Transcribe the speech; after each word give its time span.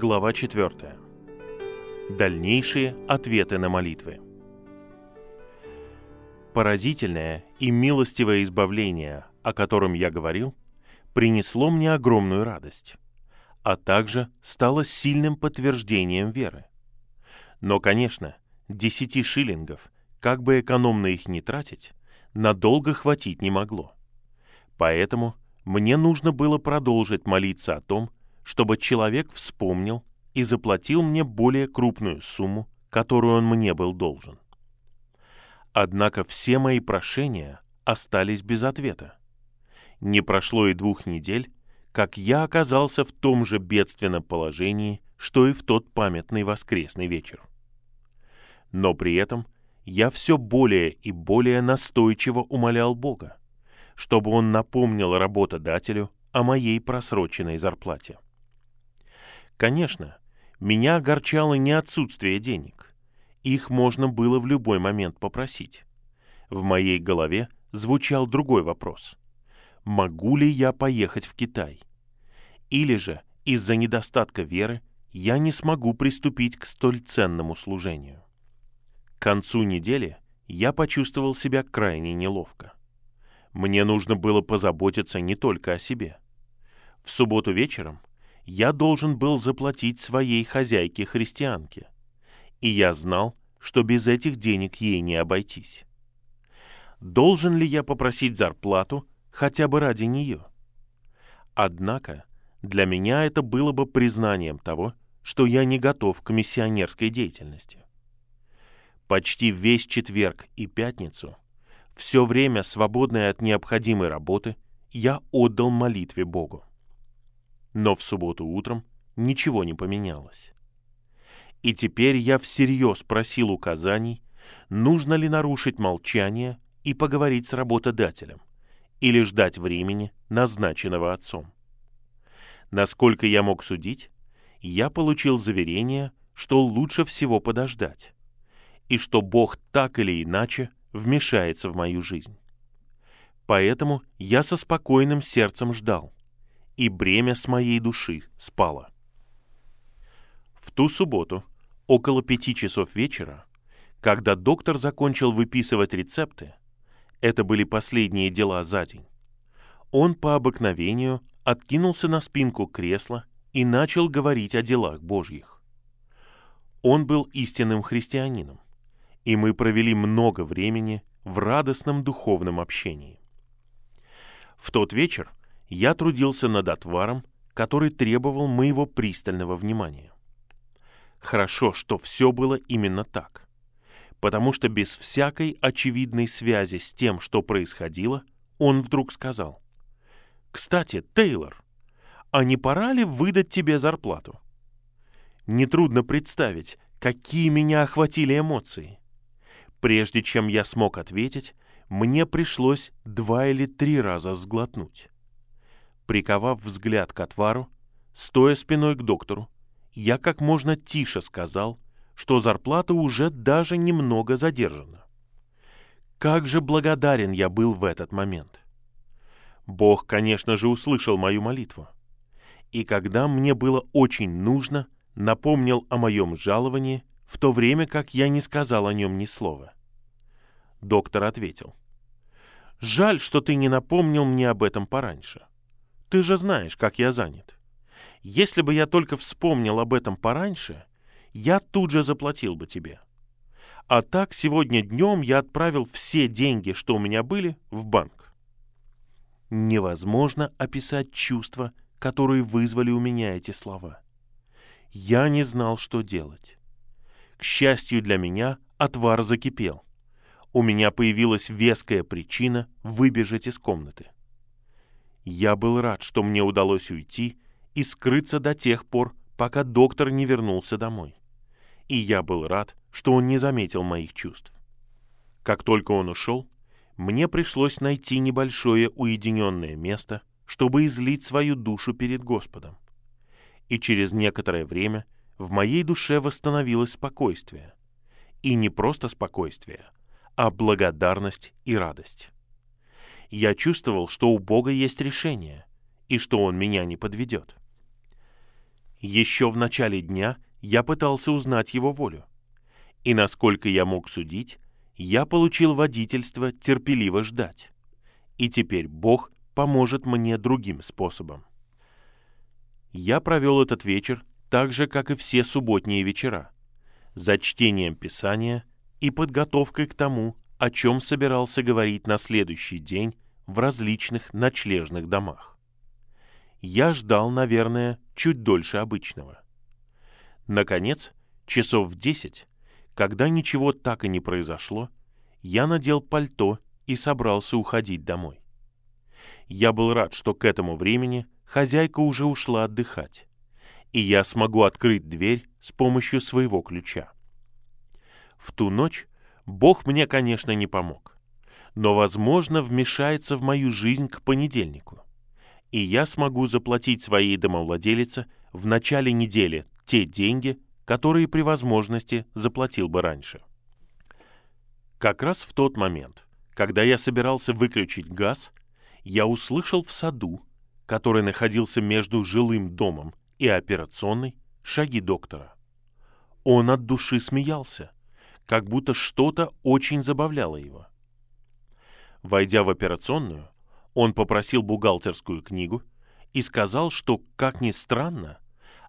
Глава 0.00 0.32
4. 0.32 0.70
Дальнейшие 2.10 2.94
ответы 3.08 3.58
на 3.58 3.68
молитвы. 3.68 4.20
Поразительное 6.54 7.44
и 7.58 7.72
милостивое 7.72 8.44
избавление, 8.44 9.24
о 9.42 9.52
котором 9.52 9.94
я 9.94 10.12
говорил, 10.12 10.54
принесло 11.14 11.68
мне 11.68 11.92
огромную 11.92 12.44
радость, 12.44 12.94
а 13.64 13.76
также 13.76 14.30
стало 14.40 14.84
сильным 14.84 15.34
подтверждением 15.34 16.30
веры. 16.30 16.66
Но, 17.60 17.80
конечно, 17.80 18.36
десяти 18.68 19.24
шиллингов, 19.24 19.90
как 20.20 20.44
бы 20.44 20.60
экономно 20.60 21.08
их 21.08 21.26
не 21.26 21.40
тратить, 21.40 21.90
надолго 22.34 22.94
хватить 22.94 23.42
не 23.42 23.50
могло. 23.50 23.96
Поэтому 24.76 25.34
мне 25.64 25.96
нужно 25.96 26.30
было 26.30 26.58
продолжить 26.58 27.26
молиться 27.26 27.74
о 27.74 27.80
том, 27.80 28.12
чтобы 28.48 28.78
человек 28.78 29.30
вспомнил 29.34 30.06
и 30.32 30.42
заплатил 30.42 31.02
мне 31.02 31.22
более 31.22 31.68
крупную 31.68 32.22
сумму, 32.22 32.66
которую 32.88 33.36
он 33.36 33.44
мне 33.44 33.74
был 33.74 33.92
должен. 33.92 34.38
Однако 35.74 36.24
все 36.24 36.58
мои 36.58 36.80
прошения 36.80 37.60
остались 37.84 38.40
без 38.40 38.62
ответа. 38.62 39.18
Не 40.00 40.22
прошло 40.22 40.66
и 40.66 40.72
двух 40.72 41.04
недель, 41.04 41.52
как 41.92 42.16
я 42.16 42.42
оказался 42.42 43.04
в 43.04 43.12
том 43.12 43.44
же 43.44 43.58
бедственном 43.58 44.22
положении, 44.22 45.02
что 45.18 45.46
и 45.46 45.52
в 45.52 45.62
тот 45.62 45.92
памятный 45.92 46.42
воскресный 46.42 47.06
вечер. 47.06 47.42
Но 48.72 48.94
при 48.94 49.16
этом 49.16 49.46
я 49.84 50.08
все 50.08 50.38
более 50.38 50.92
и 50.92 51.12
более 51.12 51.60
настойчиво 51.60 52.40
умолял 52.48 52.94
Бога, 52.94 53.36
чтобы 53.94 54.30
он 54.30 54.52
напомнил 54.52 55.18
работодателю 55.18 56.10
о 56.32 56.42
моей 56.42 56.80
просроченной 56.80 57.58
зарплате. 57.58 58.16
Конечно, 59.58 60.16
меня 60.60 60.96
огорчало 60.96 61.54
не 61.54 61.72
отсутствие 61.72 62.38
денег. 62.38 62.94
Их 63.42 63.70
можно 63.70 64.06
было 64.06 64.38
в 64.38 64.46
любой 64.46 64.78
момент 64.78 65.18
попросить. 65.18 65.84
В 66.48 66.62
моей 66.62 67.00
голове 67.00 67.48
звучал 67.72 68.28
другой 68.28 68.62
вопрос. 68.62 69.16
Могу 69.84 70.36
ли 70.36 70.48
я 70.48 70.72
поехать 70.72 71.26
в 71.26 71.34
Китай? 71.34 71.80
Или 72.70 72.96
же 72.96 73.20
из-за 73.44 73.74
недостатка 73.74 74.42
веры 74.42 74.80
я 75.10 75.38
не 75.38 75.50
смогу 75.50 75.92
приступить 75.92 76.56
к 76.56 76.64
столь 76.64 77.00
ценному 77.00 77.56
служению? 77.56 78.22
К 79.18 79.22
концу 79.22 79.64
недели 79.64 80.18
я 80.46 80.72
почувствовал 80.72 81.34
себя 81.34 81.64
крайне 81.64 82.14
неловко. 82.14 82.74
Мне 83.52 83.82
нужно 83.82 84.14
было 84.14 84.40
позаботиться 84.40 85.20
не 85.20 85.34
только 85.34 85.72
о 85.72 85.78
себе. 85.80 86.18
В 87.02 87.10
субботу 87.10 87.50
вечером 87.50 87.98
я 88.48 88.72
должен 88.72 89.18
был 89.18 89.38
заплатить 89.38 90.00
своей 90.00 90.42
хозяйке-христианке. 90.42 91.90
И 92.62 92.70
я 92.70 92.94
знал, 92.94 93.36
что 93.60 93.82
без 93.82 94.08
этих 94.08 94.36
денег 94.36 94.76
ей 94.76 95.02
не 95.02 95.16
обойтись. 95.16 95.84
Должен 96.98 97.56
ли 97.56 97.66
я 97.66 97.82
попросить 97.82 98.38
зарплату 98.38 99.06
хотя 99.30 99.68
бы 99.68 99.80
ради 99.80 100.04
нее? 100.04 100.46
Однако 101.52 102.24
для 102.62 102.86
меня 102.86 103.26
это 103.26 103.42
было 103.42 103.72
бы 103.72 103.84
признанием 103.84 104.58
того, 104.58 104.94
что 105.22 105.44
я 105.44 105.66
не 105.66 105.78
готов 105.78 106.22
к 106.22 106.30
миссионерской 106.30 107.10
деятельности. 107.10 107.84
Почти 109.08 109.50
весь 109.50 109.86
четверг 109.86 110.46
и 110.56 110.66
пятницу, 110.66 111.36
все 111.94 112.24
время 112.24 112.62
свободное 112.62 113.28
от 113.28 113.42
необходимой 113.42 114.08
работы, 114.08 114.56
я 114.90 115.20
отдал 115.32 115.68
молитве 115.68 116.24
Богу. 116.24 116.64
Но 117.72 117.94
в 117.94 118.02
субботу 118.02 118.44
утром 118.44 118.84
ничего 119.16 119.64
не 119.64 119.74
поменялось. 119.74 120.52
И 121.62 121.74
теперь 121.74 122.16
я 122.16 122.38
всерьез 122.38 123.02
просил 123.02 123.50
указаний, 123.50 124.22
нужно 124.68 125.14
ли 125.14 125.28
нарушить 125.28 125.78
молчание 125.78 126.58
и 126.84 126.94
поговорить 126.94 127.46
с 127.46 127.52
работодателем, 127.52 128.40
или 129.00 129.22
ждать 129.22 129.58
времени, 129.58 130.12
назначенного 130.28 131.12
отцом. 131.12 131.52
Насколько 132.70 133.26
я 133.26 133.42
мог 133.42 133.64
судить, 133.64 134.10
я 134.60 134.90
получил 134.90 135.38
заверение, 135.38 136.12
что 136.34 136.60
лучше 136.64 137.04
всего 137.04 137.40
подождать, 137.40 138.14
и 138.88 138.98
что 138.98 139.22
Бог 139.22 139.56
так 139.72 139.98
или 139.98 140.22
иначе 140.22 140.70
вмешается 140.92 141.68
в 141.68 141.76
мою 141.76 142.02
жизнь. 142.02 142.38
Поэтому 143.46 144.02
я 144.18 144.42
со 144.42 144.56
спокойным 144.56 145.22
сердцем 145.22 145.72
ждал, 145.72 146.12
и 146.78 146.88
бремя 146.88 147.34
с 147.34 147.48
моей 147.48 147.80
души 147.80 148.22
спало. 148.38 148.90
В 150.54 150.70
ту 150.70 150.88
субботу, 150.88 151.44
около 151.88 152.22
пяти 152.22 152.54
часов 152.54 152.94
вечера, 152.94 153.44
когда 154.00 154.36
доктор 154.36 154.78
закончил 154.78 155.32
выписывать 155.32 155.92
рецепты, 155.92 156.54
это 157.20 157.42
были 157.42 157.64
последние 157.64 158.30
дела 158.30 158.64
за 158.64 158.86
день, 158.86 159.06
он 159.90 160.14
по 160.14 160.36
обыкновению 160.36 161.20
откинулся 161.42 162.06
на 162.06 162.20
спинку 162.20 162.66
кресла 162.66 163.24
и 163.52 163.64
начал 163.64 164.08
говорить 164.08 164.54
о 164.54 164.62
делах 164.62 165.02
Божьих. 165.02 165.60
Он 166.82 167.06
был 167.06 167.24
истинным 167.32 167.82
христианином, 167.82 168.60
и 169.24 169.34
мы 169.34 169.52
провели 169.52 169.94
много 169.94 170.44
времени 170.44 171.02
в 171.24 171.38
радостном 171.38 172.04
духовном 172.04 172.60
общении. 172.60 173.18
В 174.58 174.70
тот 174.70 174.92
вечер 174.92 175.32
я 175.68 175.94
трудился 175.94 176.48
над 176.48 176.68
отваром, 176.68 177.24
который 177.54 177.90
требовал 177.90 178.46
моего 178.46 178.86
пристального 178.86 179.56
внимания. 179.56 180.12
Хорошо, 181.18 181.72
что 181.72 181.98
все 181.98 182.32
было 182.32 182.54
именно 182.54 183.04
так, 183.04 183.48
потому 184.20 184.52
что 184.52 184.68
без 184.68 184.96
всякой 184.96 185.58
очевидной 185.60 186.28
связи 186.28 186.78
с 186.78 186.94
тем, 186.94 187.20
что 187.20 187.42
происходило, 187.42 188.22
он 188.58 188.82
вдруг 188.82 189.12
сказал, 189.12 189.60
«Кстати, 190.50 191.04
Тейлор, 191.14 191.62
а 192.30 192.44
не 192.44 192.56
пора 192.56 192.92
ли 192.92 193.04
выдать 193.04 193.50
тебе 193.50 193.78
зарплату?» 193.78 194.40
Нетрудно 195.46 196.04
представить, 196.04 196.78
какие 197.00 197.48
меня 197.48 197.82
охватили 197.82 198.38
эмоции. 198.38 198.98
Прежде 199.80 200.22
чем 200.22 200.48
я 200.48 200.64
смог 200.64 200.98
ответить, 200.98 201.54
мне 201.88 202.26
пришлось 202.26 202.92
два 203.04 203.46
или 203.46 203.66
три 203.66 204.00
раза 204.00 204.34
сглотнуть. 204.34 205.08
Приковав 206.08 206.64
взгляд 206.64 207.12
к 207.12 207.20
отвару, 207.20 207.68
стоя 208.14 208.54
спиной 208.54 208.94
к 208.94 209.02
доктору, 209.02 209.50
я 209.92 210.16
как 210.16 210.40
можно 210.40 210.74
тише 210.74 211.20
сказал, 211.20 211.78
что 212.14 212.40
зарплата 212.40 212.94
уже 212.94 213.28
даже 213.28 213.76
немного 213.76 214.38
задержана. 214.38 215.04
Как 216.18 216.46
же 216.46 216.62
благодарен 216.62 217.32
я 217.32 217.50
был 217.50 217.74
в 217.74 217.84
этот 217.84 218.10
момент. 218.10 218.58
Бог, 219.66 220.06
конечно 220.06 220.56
же, 220.56 220.68
услышал 220.68 221.18
мою 221.18 221.42
молитву. 221.42 221.88
И 222.72 222.84
когда 222.84 223.28
мне 223.28 223.52
было 223.52 223.84
очень 223.92 224.30
нужно, 224.30 224.86
напомнил 225.14 225.86
о 225.90 225.98
моем 225.98 226.36
жаловании, 226.36 227.04
в 227.26 227.36
то 227.36 227.52
время 227.52 227.86
как 227.86 228.14
я 228.14 228.30
не 228.30 228.40
сказал 228.40 228.86
о 228.86 228.94
нем 228.94 229.18
ни 229.18 229.26
слова. 229.26 229.74
Доктор 230.80 231.24
ответил. 231.24 231.76
«Жаль, 232.80 233.20
что 233.20 233.42
ты 233.42 233.56
не 233.56 233.68
напомнил 233.68 234.24
мне 234.24 234.48
об 234.48 234.62
этом 234.62 234.86
пораньше. 234.86 235.47
Ты 236.08 236.22
же 236.22 236.36
знаешь, 236.36 236.76
как 236.76 236.98
я 236.98 237.12
занят. 237.12 237.58
Если 238.22 238.62
бы 238.62 238.74
я 238.74 238.86
только 238.86 239.16
вспомнил 239.16 239.78
об 239.78 239.94
этом 239.94 240.16
пораньше, 240.16 240.84
я 241.32 241.60
тут 241.60 241.90
же 241.90 242.02
заплатил 242.02 242.56
бы 242.56 242.66
тебе. 242.66 243.00
А 243.86 244.02
так 244.02 244.34
сегодня 244.34 244.82
днем 244.82 245.20
я 245.20 245.38
отправил 245.38 245.88
все 245.90 246.28
деньги, 246.28 246.72
что 246.72 246.94
у 246.94 246.98
меня 246.98 247.22
были, 247.22 247.56
в 247.70 247.84
банк. 247.86 248.32
Невозможно 249.50 250.52
описать 250.58 251.12
чувства, 251.12 251.72
которые 251.98 252.42
вызвали 252.42 252.90
у 252.90 253.00
меня 253.00 253.36
эти 253.36 253.50
слова. 253.50 254.00
Я 254.90 255.28
не 255.28 255.42
знал, 255.42 255.78
что 255.78 256.02
делать. 256.02 256.58
К 257.38 257.42
счастью 257.42 258.02
для 258.02 258.18
меня, 258.18 258.58
отвар 258.78 259.22
закипел. 259.22 259.84
У 260.52 260.62
меня 260.62 260.90
появилась 260.90 261.48
веская 261.48 262.02
причина 262.02 262.68
выбежать 262.82 263.46
из 263.46 263.58
комнаты. 263.58 264.10
Я 265.30 265.56
был 265.56 265.82
рад, 265.82 266.02
что 266.02 266.22
мне 266.22 266.42
удалось 266.42 266.90
уйти 266.90 267.38
и 267.74 267.82
скрыться 267.82 268.40
до 268.40 268.54
тех 268.54 268.86
пор, 268.86 269.14
пока 269.36 269.62
доктор 269.62 270.10
не 270.10 270.24
вернулся 270.24 270.78
домой. 270.78 271.14
И 271.86 271.96
я 271.96 272.22
был 272.22 272.48
рад, 272.48 272.74
что 272.90 273.12
он 273.12 273.26
не 273.26 273.36
заметил 273.36 273.82
моих 273.82 274.14
чувств. 274.14 274.54
Как 275.42 275.64
только 275.64 275.92
он 275.92 276.08
ушел, 276.08 276.48
мне 276.96 277.28
пришлось 277.28 277.82
найти 277.82 278.20
небольшое 278.20 278.88
уединенное 278.88 279.76
место, 279.76 280.22
чтобы 280.46 280.86
излить 280.86 281.24
свою 281.24 281.56
душу 281.56 281.92
перед 281.92 282.24
Господом. 282.24 282.78
И 283.68 283.78
через 283.78 284.12
некоторое 284.12 284.64
время 284.64 285.04
в 285.36 285.50
моей 285.50 285.82
душе 285.82 286.20
восстановилось 286.20 286.92
спокойствие. 286.92 287.74
И 288.40 288.54
не 288.54 288.70
просто 288.70 289.08
спокойствие, 289.08 289.84
а 290.36 290.50
благодарность 290.50 291.52
и 291.66 291.76
радость 291.76 292.30
я 293.30 293.54
чувствовал, 293.54 294.08
что 294.08 294.30
у 294.30 294.38
Бога 294.38 294.70
есть 294.70 295.00
решение, 295.00 295.66
и 296.08 296.18
что 296.18 296.42
Он 296.44 296.56
меня 296.56 296.84
не 296.84 296.96
подведет. 296.96 297.56
Еще 299.00 299.50
в 299.50 299.56
начале 299.56 300.00
дня 300.00 300.38
я 300.60 300.82
пытался 300.82 301.32
узнать 301.32 301.74
его 301.74 301.92
волю. 301.92 302.24
И 303.04 303.14
насколько 303.14 303.68
я 303.68 303.84
мог 303.84 304.08
судить, 304.08 304.58
я 304.96 305.24
получил 305.26 305.74
водительство 305.74 306.52
терпеливо 306.52 307.22
ждать. 307.22 307.70
И 308.38 308.48
теперь 308.48 308.88
Бог 308.88 309.30
поможет 309.54 310.06
мне 310.06 310.36
другим 310.36 310.82
способом. 310.82 311.44
Я 312.92 313.20
провел 313.20 313.62
этот 313.62 313.84
вечер 313.84 314.24
так 314.50 314.72
же, 314.72 314.86
как 314.86 315.10
и 315.10 315.14
все 315.14 315.44
субботние 315.44 316.02
вечера, 316.02 316.50
за 317.14 317.38
чтением 317.38 317.94
Писания 317.94 318.64
и 319.00 319.10
подготовкой 319.10 319.86
к 319.86 319.94
тому, 319.94 320.36
о 320.58 320.70
чем 320.70 321.00
собирался 321.00 321.62
говорить 321.62 322.06
на 322.06 322.18
следующий 322.18 322.78
день 322.78 323.14
в 323.46 323.58
различных 323.60 324.34
ночлежных 324.34 325.08
домах. 325.08 325.56
Я 326.60 326.92
ждал, 326.92 327.30
наверное, 327.30 327.98
чуть 328.14 328.42
дольше 328.42 328.78
обычного. 328.78 329.40
Наконец, 330.48 331.12
часов 331.46 331.88
в 331.88 331.94
десять, 331.94 332.48
когда 332.94 333.28
ничего 333.28 333.72
так 333.72 334.04
и 334.04 334.08
не 334.08 334.18
произошло, 334.18 334.90
я 335.40 335.68
надел 335.68 336.00
пальто 336.00 336.58
и 336.86 336.96
собрался 336.96 337.56
уходить 337.56 338.04
домой. 338.04 338.40
Я 339.46 339.72
был 339.72 339.94
рад, 339.94 340.12
что 340.12 340.34
к 340.34 340.44
этому 340.44 340.76
времени 340.76 341.26
хозяйка 341.44 342.00
уже 342.00 342.26
ушла 342.26 342.64
отдыхать, 342.64 343.28
и 343.92 344.00
я 344.00 344.24
смогу 344.24 344.62
открыть 344.62 345.08
дверь 345.08 345.48
с 345.60 345.70
помощью 345.70 346.20
своего 346.20 346.60
ключа. 346.60 347.12
В 348.36 348.52
ту 348.52 348.68
ночь 348.68 349.06
Бог 349.48 349.84
мне, 349.86 350.06
конечно, 350.06 350.52
не 350.52 350.68
помог, 350.68 351.18
но, 351.74 351.96
возможно, 351.96 352.62
вмешается 352.62 353.36
в 353.36 353.42
мою 353.42 353.72
жизнь 353.72 354.08
к 354.08 354.22
понедельнику 354.22 355.02
и 355.70 355.78
я 355.78 356.06
смогу 356.06 356.46
заплатить 356.46 357.02
своей 357.02 357.36
домовладелице 357.36 358.26
в 358.52 358.66
начале 358.66 359.12
недели 359.12 359.66
те 359.84 360.04
деньги, 360.04 360.58
которые 360.84 361.28
при 361.28 361.42
возможности 361.42 362.26
заплатил 362.34 362.88
бы 362.88 363.02
раньше. 363.02 363.42
Как 364.98 365.22
раз 365.22 365.42
в 365.42 365.52
тот 365.52 365.76
момент, 365.76 366.26
когда 366.54 366.82
я 366.82 366.98
собирался 366.98 367.52
выключить 367.52 368.08
газ, 368.08 368.52
я 369.04 369.26
услышал 369.26 369.82
в 369.82 369.92
саду, 369.92 370.42
который 370.86 371.22
находился 371.22 371.80
между 371.80 372.24
жилым 372.24 372.74
домом 372.74 373.14
и 373.38 373.46
операционной, 373.46 374.34
шаги 374.62 375.00
доктора. 375.00 375.54
Он 376.44 376.70
от 376.70 376.86
души 376.86 377.20
смеялся, 377.20 377.92
как 378.48 378.66
будто 378.66 378.94
что-то 378.94 379.52
очень 379.62 380.02
забавляло 380.02 380.56
его. 380.56 380.86
Войдя 382.22 382.64
в 382.64 382.70
операционную, 382.70 383.46
он 383.92 384.14
попросил 384.14 384.62
бухгалтерскую 384.62 385.42
книгу 385.42 385.82
и 386.32 386.40
сказал, 386.40 386.90
что, 386.90 387.20
как 387.36 387.60
ни 387.60 387.72
странно, 387.72 388.38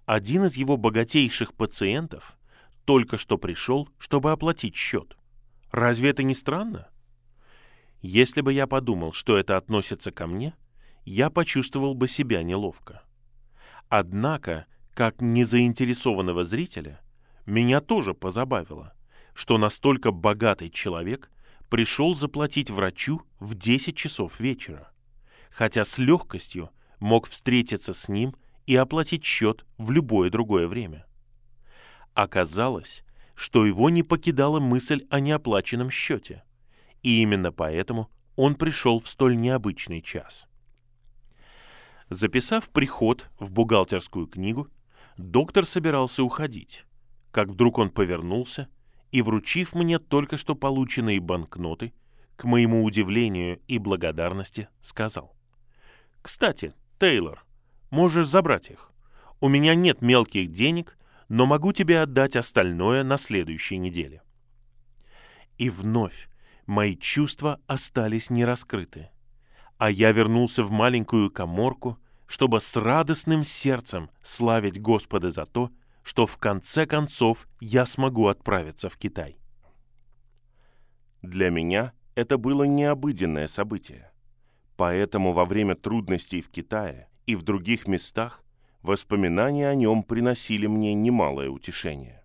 один 0.05 0.45
из 0.45 0.55
его 0.55 0.77
богатейших 0.77 1.53
пациентов 1.53 2.37
только 2.85 3.17
что 3.17 3.37
пришел, 3.37 3.89
чтобы 3.97 4.31
оплатить 4.31 4.77
счет. 4.77 5.17
Разве 5.71 6.11
это 6.11 6.23
не 6.23 6.33
странно? 6.33 6.87
Если 8.01 8.39
бы 8.39 8.53
я 8.53 8.65
подумал, 8.65 9.11
что 9.11 9.37
это 9.37 9.57
относится 9.57 10.11
ко 10.11 10.25
мне, 10.25 10.53
я 11.03 11.29
почувствовал 11.29 11.95
бы 11.95 12.07
себя 12.07 12.43
неловко. 12.43 13.03
Однако, 13.89 14.67
как 14.93 15.19
незаинтересованного 15.19 16.45
зрителя, 16.45 17.01
меня 17.45 17.81
тоже 17.81 18.13
позабавило, 18.13 18.93
что 19.39 19.57
настолько 19.57 20.11
богатый 20.11 20.69
человек 20.69 21.31
пришел 21.69 22.13
заплатить 22.13 22.69
врачу 22.69 23.21
в 23.39 23.55
10 23.55 23.95
часов 23.95 24.39
вечера 24.39 24.91
хотя 25.49 25.85
с 25.85 25.97
легкостью 25.97 26.71
мог 26.99 27.27
встретиться 27.27 27.93
с 27.93 28.07
ним 28.07 28.35
и 28.65 28.75
оплатить 28.75 29.23
счет 29.23 29.65
в 29.77 29.91
любое 29.91 30.29
другое 30.29 30.67
время. 30.67 31.05
Оказалось, 32.13 33.03
что 33.33 33.65
его 33.65 33.89
не 33.89 34.03
покидала 34.03 34.59
мысль 34.59 35.05
о 35.09 35.19
неоплаченном 35.19 35.89
счете, 35.89 36.43
и 37.01 37.21
именно 37.21 37.51
поэтому 37.51 38.09
он 38.35 38.55
пришел 38.55 38.99
в 38.99 39.07
столь 39.07 39.37
необычный 39.37 40.01
час. 40.01 40.45
Записав 42.09 42.69
приход 42.69 43.29
в 43.39 43.51
бухгалтерскую 43.51 44.27
книгу, 44.27 44.67
доктор 45.17 45.65
собирался 45.65 46.23
уходить, 46.23 46.85
как 47.31 47.49
вдруг 47.49 47.77
он 47.77 47.89
повернулся 47.89 48.67
и, 49.11 49.21
вручив 49.21 49.73
мне 49.73 49.99
только 49.99 50.37
что 50.37 50.55
полученные 50.55 51.19
банкноты, 51.19 51.93
к 52.35 52.45
моему 52.45 52.83
удивлению 52.83 53.59
и 53.67 53.77
благодарности, 53.77 54.69
сказал. 54.81 55.35
Кстати, 56.21 56.73
Тейлор, 56.99 57.45
можешь 57.91 58.27
забрать 58.27 58.69
их. 58.69 58.91
У 59.41 59.49
меня 59.49 59.75
нет 59.75 60.01
мелких 60.01 60.49
денег, 60.49 60.97
но 61.27 61.45
могу 61.45 61.73
тебе 61.73 62.01
отдать 62.01 62.35
остальное 62.35 63.03
на 63.03 63.17
следующей 63.17 63.77
неделе. 63.77 64.21
И 65.57 65.69
вновь 65.69 66.29
мои 66.65 66.95
чувства 66.95 67.59
остались 67.67 68.29
нераскрыты, 68.29 69.09
а 69.77 69.89
я 69.89 70.11
вернулся 70.11 70.63
в 70.63 70.71
маленькую 70.71 71.31
коморку, 71.31 71.97
чтобы 72.27 72.61
с 72.61 72.75
радостным 72.75 73.43
сердцем 73.43 74.09
славить 74.21 74.79
Господа 74.79 75.31
за 75.31 75.45
то, 75.45 75.71
что 76.03 76.25
в 76.25 76.37
конце 76.37 76.85
концов 76.85 77.47
я 77.59 77.85
смогу 77.85 78.27
отправиться 78.27 78.89
в 78.89 78.97
Китай. 78.97 79.39
Для 81.21 81.49
меня 81.49 81.93
это 82.15 82.37
было 82.37 82.63
необыденное 82.63 83.47
событие. 83.47 84.11
Поэтому 84.77 85.33
во 85.33 85.45
время 85.45 85.75
трудностей 85.75 86.41
в 86.41 86.49
Китае 86.49 87.09
и 87.25 87.35
в 87.35 87.43
других 87.43 87.87
местах 87.87 88.43
воспоминания 88.81 89.67
о 89.67 89.75
нем 89.75 90.03
приносили 90.03 90.67
мне 90.67 90.93
немалое 90.93 91.49
утешение. 91.49 92.23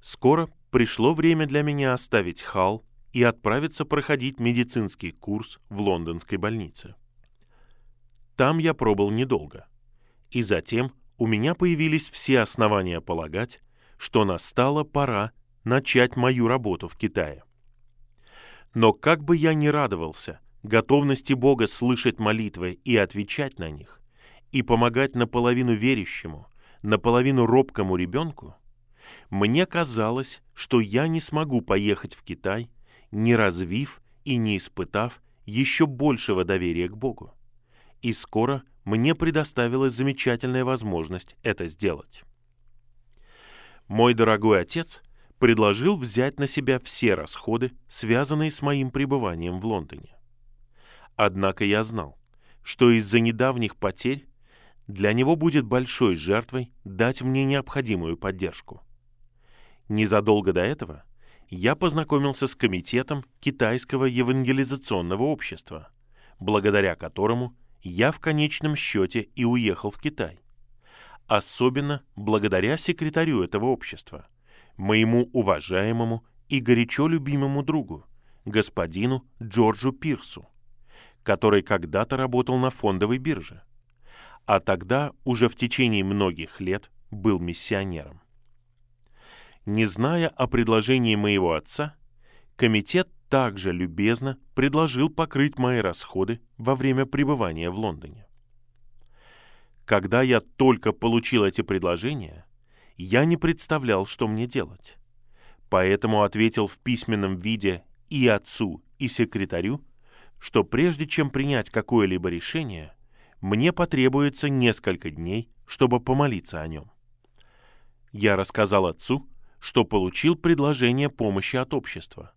Скоро 0.00 0.48
пришло 0.70 1.14
время 1.14 1.46
для 1.46 1.62
меня 1.62 1.92
оставить 1.92 2.42
Хал 2.42 2.84
и 3.12 3.22
отправиться 3.22 3.84
проходить 3.84 4.38
медицинский 4.38 5.10
курс 5.10 5.58
в 5.68 5.80
лондонской 5.80 6.38
больнице. 6.38 6.94
Там 8.36 8.58
я 8.58 8.74
пробыл 8.74 9.10
недолго, 9.10 9.66
и 10.30 10.42
затем 10.42 10.92
у 11.18 11.26
меня 11.26 11.54
появились 11.54 12.10
все 12.10 12.40
основания 12.40 13.00
полагать, 13.00 13.60
что 13.96 14.24
настала 14.24 14.84
пора 14.84 15.32
начать 15.64 16.16
мою 16.16 16.48
работу 16.48 16.88
в 16.88 16.96
Китае. 16.96 17.42
Но 18.74 18.92
как 18.92 19.24
бы 19.24 19.36
я 19.36 19.54
ни 19.54 19.68
радовался 19.68 20.40
готовности 20.62 21.32
Бога 21.32 21.66
слышать 21.66 22.18
молитвы 22.18 22.78
и 22.84 22.96
отвечать 22.96 23.58
на 23.58 23.70
них, 23.70 24.00
и 24.52 24.62
помогать 24.62 25.14
наполовину 25.14 25.72
верящему, 25.72 26.46
наполовину 26.82 27.46
робкому 27.46 27.96
ребенку, 27.96 28.54
мне 29.30 29.66
казалось, 29.66 30.42
что 30.54 30.80
я 30.80 31.08
не 31.08 31.20
смогу 31.20 31.60
поехать 31.60 32.14
в 32.14 32.22
Китай, 32.22 32.70
не 33.10 33.34
развив 33.34 34.00
и 34.24 34.36
не 34.36 34.56
испытав 34.56 35.22
еще 35.46 35.86
большего 35.86 36.44
доверия 36.44 36.88
к 36.88 36.96
Богу. 36.96 37.32
И 38.02 38.12
скоро 38.12 38.62
мне 38.86 39.16
предоставилась 39.16 39.94
замечательная 39.94 40.64
возможность 40.64 41.36
это 41.42 41.66
сделать. 41.66 42.22
Мой 43.88 44.14
дорогой 44.14 44.60
отец 44.60 45.02
предложил 45.40 45.96
взять 45.96 46.38
на 46.38 46.46
себя 46.46 46.78
все 46.78 47.14
расходы, 47.14 47.72
связанные 47.88 48.52
с 48.52 48.62
моим 48.62 48.92
пребыванием 48.92 49.60
в 49.60 49.66
Лондоне. 49.66 50.16
Однако 51.16 51.64
я 51.64 51.82
знал, 51.82 52.16
что 52.62 52.90
из-за 52.90 53.18
недавних 53.18 53.76
потерь 53.76 54.28
для 54.86 55.12
него 55.12 55.34
будет 55.34 55.64
большой 55.64 56.14
жертвой 56.14 56.72
дать 56.84 57.22
мне 57.22 57.44
необходимую 57.44 58.16
поддержку. 58.16 58.82
Незадолго 59.88 60.52
до 60.52 60.60
этого 60.60 61.02
я 61.48 61.74
познакомился 61.74 62.46
с 62.46 62.54
комитетом 62.54 63.24
Китайского 63.40 64.04
евангелизационного 64.04 65.24
общества, 65.24 65.90
благодаря 66.38 66.94
которому 66.94 67.56
я 67.86 68.10
в 68.10 68.20
конечном 68.20 68.76
счете 68.76 69.28
и 69.34 69.44
уехал 69.44 69.90
в 69.90 69.98
Китай. 70.00 70.40
Особенно 71.26 72.02
благодаря 72.16 72.76
секретарю 72.76 73.42
этого 73.42 73.66
общества, 73.66 74.26
моему 74.76 75.30
уважаемому 75.32 76.24
и 76.48 76.60
горячо 76.60 77.08
любимому 77.08 77.62
другу, 77.62 78.04
господину 78.44 79.24
Джорджу 79.42 79.92
Пирсу, 79.92 80.48
который 81.22 81.62
когда-то 81.62 82.16
работал 82.16 82.56
на 82.58 82.70
фондовой 82.70 83.18
бирже, 83.18 83.62
а 84.46 84.60
тогда 84.60 85.12
уже 85.24 85.48
в 85.48 85.56
течение 85.56 86.04
многих 86.04 86.60
лет 86.60 86.90
был 87.10 87.38
миссионером. 87.40 88.20
Не 89.64 89.86
зная 89.86 90.28
о 90.28 90.46
предложении 90.46 91.16
моего 91.16 91.54
отца, 91.54 91.96
комитет 92.54 93.08
также 93.28 93.72
любезно 93.72 94.38
предложил 94.54 95.10
покрыть 95.10 95.58
мои 95.58 95.78
расходы 95.78 96.40
во 96.58 96.74
время 96.74 97.06
пребывания 97.06 97.70
в 97.70 97.78
Лондоне. 97.78 98.26
Когда 99.84 100.22
я 100.22 100.40
только 100.40 100.92
получил 100.92 101.44
эти 101.44 101.62
предложения, 101.62 102.44
я 102.96 103.24
не 103.24 103.36
представлял, 103.36 104.06
что 104.06 104.26
мне 104.26 104.46
делать. 104.46 104.96
Поэтому 105.68 106.22
ответил 106.22 106.66
в 106.66 106.78
письменном 106.78 107.36
виде 107.36 107.84
и 108.08 108.26
отцу, 108.28 108.82
и 108.98 109.08
секретарю, 109.08 109.84
что 110.38 110.64
прежде 110.64 111.06
чем 111.06 111.30
принять 111.30 111.70
какое-либо 111.70 112.28
решение, 112.28 112.94
мне 113.40 113.72
потребуется 113.72 114.48
несколько 114.48 115.10
дней, 115.10 115.50
чтобы 115.66 116.00
помолиться 116.00 116.60
о 116.60 116.66
нем. 116.66 116.90
Я 118.12 118.36
рассказал 118.36 118.86
отцу, 118.86 119.28
что 119.58 119.84
получил 119.84 120.36
предложение 120.36 121.10
помощи 121.10 121.56
от 121.56 121.74
общества, 121.74 122.32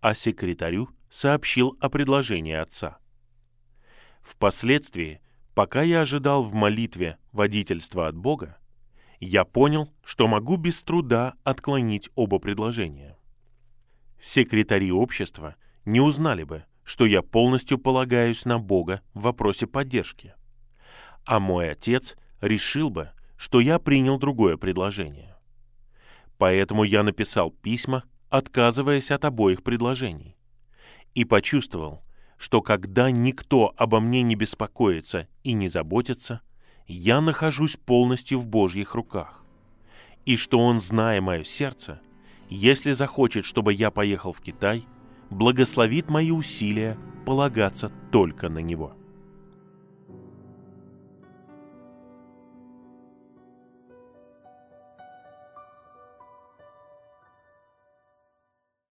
а 0.00 0.14
секретарю 0.14 0.88
сообщил 1.10 1.76
о 1.80 1.88
предложении 1.88 2.54
отца. 2.54 2.98
Впоследствии, 4.22 5.20
пока 5.54 5.82
я 5.82 6.02
ожидал 6.02 6.42
в 6.42 6.52
молитве 6.54 7.18
водительства 7.32 8.08
от 8.08 8.16
Бога, 8.16 8.58
я 9.20 9.44
понял, 9.44 9.92
что 10.04 10.28
могу 10.28 10.56
без 10.56 10.82
труда 10.82 11.34
отклонить 11.44 12.10
оба 12.14 12.38
предложения. 12.38 13.16
Секретари 14.20 14.92
общества 14.92 15.56
не 15.84 16.00
узнали 16.00 16.42
бы, 16.42 16.64
что 16.84 17.06
я 17.06 17.22
полностью 17.22 17.78
полагаюсь 17.78 18.44
на 18.44 18.58
Бога 18.58 19.02
в 19.14 19.22
вопросе 19.22 19.66
поддержки. 19.66 20.34
А 21.24 21.40
мой 21.40 21.70
отец 21.70 22.16
решил 22.40 22.90
бы, 22.90 23.10
что 23.36 23.60
я 23.60 23.78
принял 23.78 24.18
другое 24.18 24.56
предложение. 24.56 25.36
Поэтому 26.38 26.84
я 26.84 27.02
написал 27.02 27.50
письма, 27.50 28.04
отказываясь 28.30 29.10
от 29.10 29.24
обоих 29.24 29.62
предложений. 29.62 30.36
И 31.14 31.24
почувствовал, 31.24 32.02
что 32.36 32.60
когда 32.60 33.10
никто 33.10 33.72
обо 33.76 34.00
мне 34.00 34.22
не 34.22 34.34
беспокоится 34.34 35.28
и 35.42 35.52
не 35.52 35.68
заботится, 35.68 36.40
я 36.86 37.20
нахожусь 37.20 37.76
полностью 37.76 38.38
в 38.38 38.46
Божьих 38.46 38.94
руках. 38.94 39.44
И 40.24 40.36
что 40.36 40.58
Он, 40.58 40.80
зная 40.80 41.20
мое 41.20 41.44
сердце, 41.44 42.00
если 42.48 42.92
захочет, 42.92 43.44
чтобы 43.44 43.72
я 43.72 43.90
поехал 43.90 44.32
в 44.32 44.40
Китай, 44.40 44.84
благословит 45.30 46.08
мои 46.08 46.30
усилия 46.30 46.96
полагаться 47.24 47.90
только 48.12 48.48
на 48.48 48.58
Него. 48.58 48.94